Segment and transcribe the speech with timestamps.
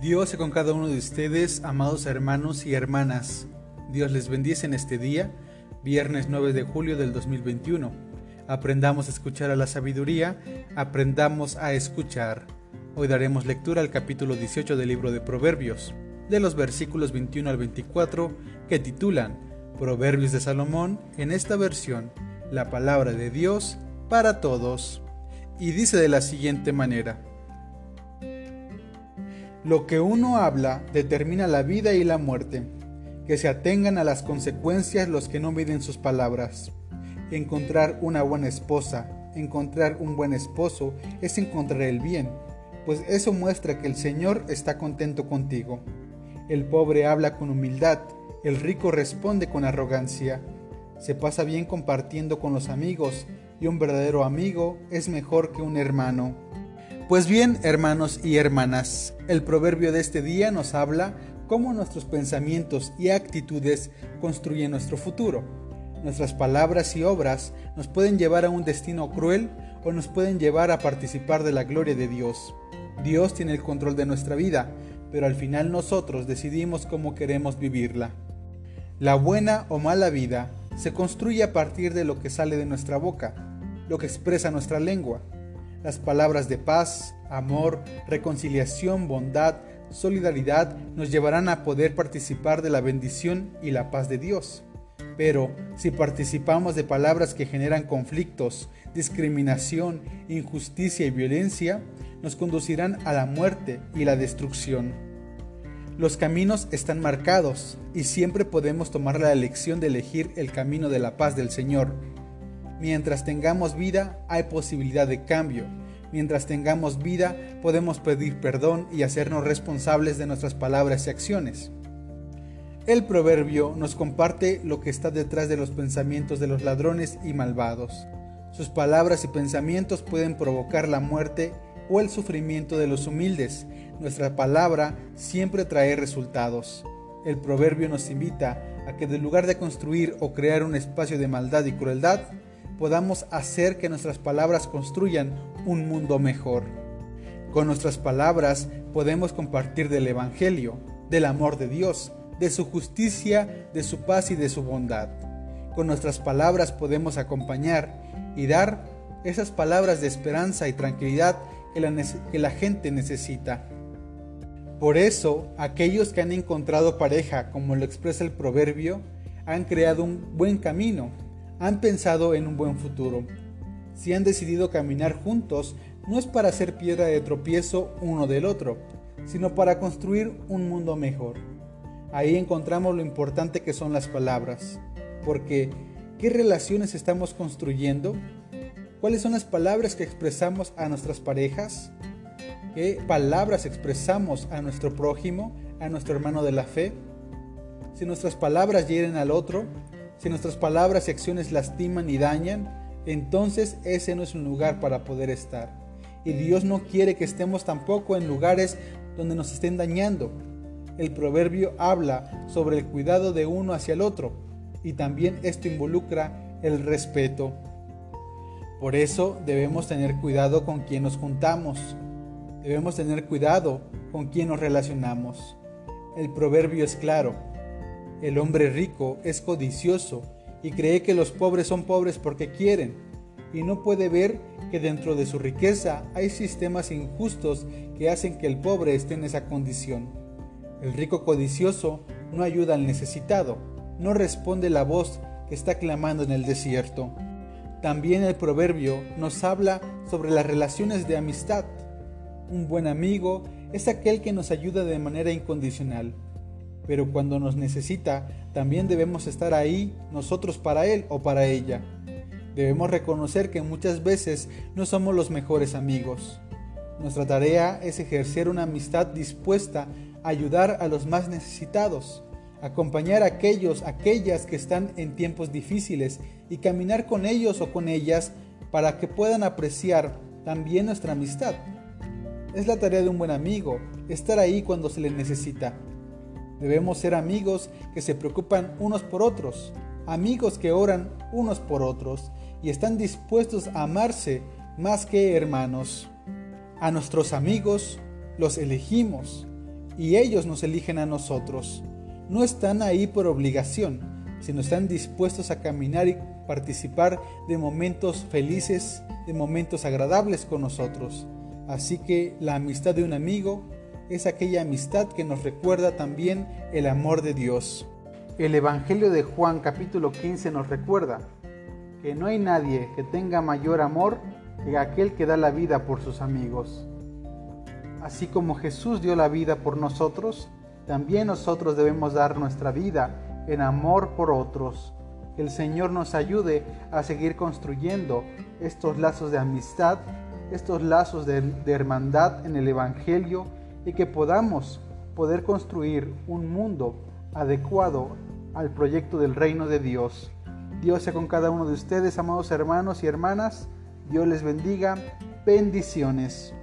[0.00, 3.48] Dios con cada uno de ustedes, amados hermanos y hermanas.
[3.90, 5.34] Dios les bendice en este día,
[5.82, 7.90] viernes 9 de julio del 2021.
[8.46, 10.40] Aprendamos a escuchar a la sabiduría,
[10.76, 12.46] aprendamos a escuchar.
[12.94, 15.92] Hoy daremos lectura al capítulo 18 del libro de Proverbios,
[16.30, 18.30] de los versículos 21 al 24,
[18.68, 19.36] que titulan
[19.80, 22.12] Proverbios de Salomón, en esta versión,
[22.52, 25.02] la palabra de Dios para todos.
[25.58, 27.27] Y dice de la siguiente manera.
[29.68, 32.62] Lo que uno habla determina la vida y la muerte.
[33.26, 36.72] Que se atengan a las consecuencias los que no miden sus palabras.
[37.30, 42.30] Encontrar una buena esposa, encontrar un buen esposo es encontrar el bien,
[42.86, 45.80] pues eso muestra que el Señor está contento contigo.
[46.48, 47.98] El pobre habla con humildad,
[48.44, 50.40] el rico responde con arrogancia.
[50.98, 53.26] Se pasa bien compartiendo con los amigos,
[53.60, 56.34] y un verdadero amigo es mejor que un hermano.
[57.08, 61.14] Pues bien, hermanos y hermanas, el proverbio de este día nos habla
[61.46, 65.42] cómo nuestros pensamientos y actitudes construyen nuestro futuro.
[66.04, 69.48] Nuestras palabras y obras nos pueden llevar a un destino cruel
[69.84, 72.54] o nos pueden llevar a participar de la gloria de Dios.
[73.02, 74.70] Dios tiene el control de nuestra vida,
[75.10, 78.10] pero al final nosotros decidimos cómo queremos vivirla.
[79.00, 82.98] La buena o mala vida se construye a partir de lo que sale de nuestra
[82.98, 83.32] boca,
[83.88, 85.22] lo que expresa nuestra lengua.
[85.82, 89.56] Las palabras de paz, amor, reconciliación, bondad,
[89.90, 94.64] solidaridad nos llevarán a poder participar de la bendición y la paz de Dios.
[95.16, 101.80] Pero si participamos de palabras que generan conflictos, discriminación, injusticia y violencia,
[102.22, 104.92] nos conducirán a la muerte y la destrucción.
[105.96, 111.00] Los caminos están marcados y siempre podemos tomar la elección de elegir el camino de
[111.00, 111.94] la paz del Señor
[112.80, 115.64] Mientras tengamos vida hay posibilidad de cambio.
[116.12, 121.70] Mientras tengamos vida podemos pedir perdón y hacernos responsables de nuestras palabras y acciones.
[122.86, 127.34] El proverbio nos comparte lo que está detrás de los pensamientos de los ladrones y
[127.34, 128.06] malvados.
[128.52, 131.52] Sus palabras y pensamientos pueden provocar la muerte
[131.90, 133.66] o el sufrimiento de los humildes.
[134.00, 136.84] Nuestra palabra siempre trae resultados.
[137.26, 141.28] El proverbio nos invita a que en lugar de construir o crear un espacio de
[141.28, 142.20] maldad y crueldad,
[142.78, 145.32] podamos hacer que nuestras palabras construyan
[145.66, 146.62] un mundo mejor.
[147.52, 150.78] Con nuestras palabras podemos compartir del Evangelio,
[151.10, 155.08] del amor de Dios, de su justicia, de su paz y de su bondad.
[155.74, 158.02] Con nuestras palabras podemos acompañar
[158.36, 158.84] y dar
[159.24, 161.36] esas palabras de esperanza y tranquilidad
[161.74, 161.92] que la,
[162.30, 163.64] que la gente necesita.
[164.78, 169.00] Por eso, aquellos que han encontrado pareja, como lo expresa el proverbio,
[169.46, 171.10] han creado un buen camino
[171.58, 173.24] han pensado en un buen futuro.
[173.94, 175.76] Si han decidido caminar juntos,
[176.06, 178.78] no es para ser piedra de tropiezo uno del otro,
[179.26, 181.36] sino para construir un mundo mejor.
[182.12, 184.80] Ahí encontramos lo importante que son las palabras,
[185.24, 185.70] porque
[186.18, 188.14] ¿qué relaciones estamos construyendo?
[189.00, 191.92] ¿Cuáles son las palabras que expresamos a nuestras parejas?
[192.74, 196.92] ¿Qué palabras expresamos a nuestro prójimo, a nuestro hermano de la fe?
[197.94, 199.66] Si nuestras palabras hieren al otro,
[200.18, 202.68] si nuestras palabras y acciones lastiman y dañan,
[203.06, 205.72] entonces ese no es un lugar para poder estar.
[206.24, 208.76] Y Dios no quiere que estemos tampoco en lugares
[209.16, 210.32] donde nos estén dañando.
[210.98, 214.32] El proverbio habla sobre el cuidado de uno hacia el otro
[214.82, 217.52] y también esto involucra el respeto.
[218.80, 221.96] Por eso debemos tener cuidado con quien nos juntamos.
[222.64, 225.56] Debemos tener cuidado con quien nos relacionamos.
[226.16, 227.36] El proverbio es claro
[228.22, 230.22] el hombre rico es codicioso
[230.62, 232.94] y cree que los pobres son pobres porque quieren,
[233.52, 234.40] y no puede ver
[234.70, 239.24] que dentro de su riqueza hay sistemas injustos que hacen que el pobre esté en
[239.24, 240.08] esa condición.
[240.82, 242.00] El rico codicioso
[242.32, 243.56] no ayuda al necesitado,
[243.98, 247.10] no responde la voz que está clamando en el desierto.
[247.82, 249.80] También el proverbio nos habla
[250.10, 251.64] sobre las relaciones de amistad.
[252.50, 256.14] Un buen amigo es aquel que nos ayuda de manera incondicional
[256.88, 261.82] pero cuando nos necesita, también debemos estar ahí nosotros para él o para ella.
[262.56, 266.40] Debemos reconocer que muchas veces no somos los mejores amigos.
[266.98, 269.86] Nuestra tarea es ejercer una amistad dispuesta
[270.24, 272.24] a ayudar a los más necesitados,
[272.62, 277.88] acompañar a aquellos, aquellas que están en tiempos difíciles y caminar con ellos o con
[277.88, 278.32] ellas
[278.70, 281.54] para que puedan apreciar también nuestra amistad.
[282.54, 285.74] Es la tarea de un buen amigo, estar ahí cuando se le necesita.
[286.60, 289.72] Debemos ser amigos que se preocupan unos por otros,
[290.06, 292.32] amigos que oran unos por otros
[292.62, 294.42] y están dispuestos a amarse
[294.76, 296.08] más que hermanos.
[296.80, 297.98] A nuestros amigos
[298.38, 299.46] los elegimos
[299.96, 301.82] y ellos nos eligen a nosotros.
[302.28, 304.00] No están ahí por obligación,
[304.40, 306.16] sino están dispuestos a caminar y
[306.46, 311.26] participar de momentos felices, de momentos agradables con nosotros.
[311.66, 313.64] Así que la amistad de un amigo
[314.10, 317.86] es aquella amistad que nos recuerda también el amor de Dios.
[318.38, 321.20] El Evangelio de Juan capítulo 15 nos recuerda
[322.02, 324.18] que no hay nadie que tenga mayor amor
[324.64, 326.86] que aquel que da la vida por sus amigos.
[328.02, 330.48] Así como Jesús dio la vida por nosotros,
[330.86, 334.94] también nosotros debemos dar nuestra vida en amor por otros.
[335.36, 338.24] Que el Señor nos ayude a seguir construyendo
[338.60, 339.98] estos lazos de amistad,
[340.50, 343.57] estos lazos de, de hermandad en el Evangelio
[343.88, 344.80] y que podamos
[345.16, 346.94] poder construir un mundo
[347.32, 348.16] adecuado
[348.52, 350.30] al proyecto del reino de Dios.
[350.82, 353.66] Dios sea con cada uno de ustedes, amados hermanos y hermanas.
[354.10, 354.96] Dios les bendiga.
[355.46, 356.54] Bendiciones.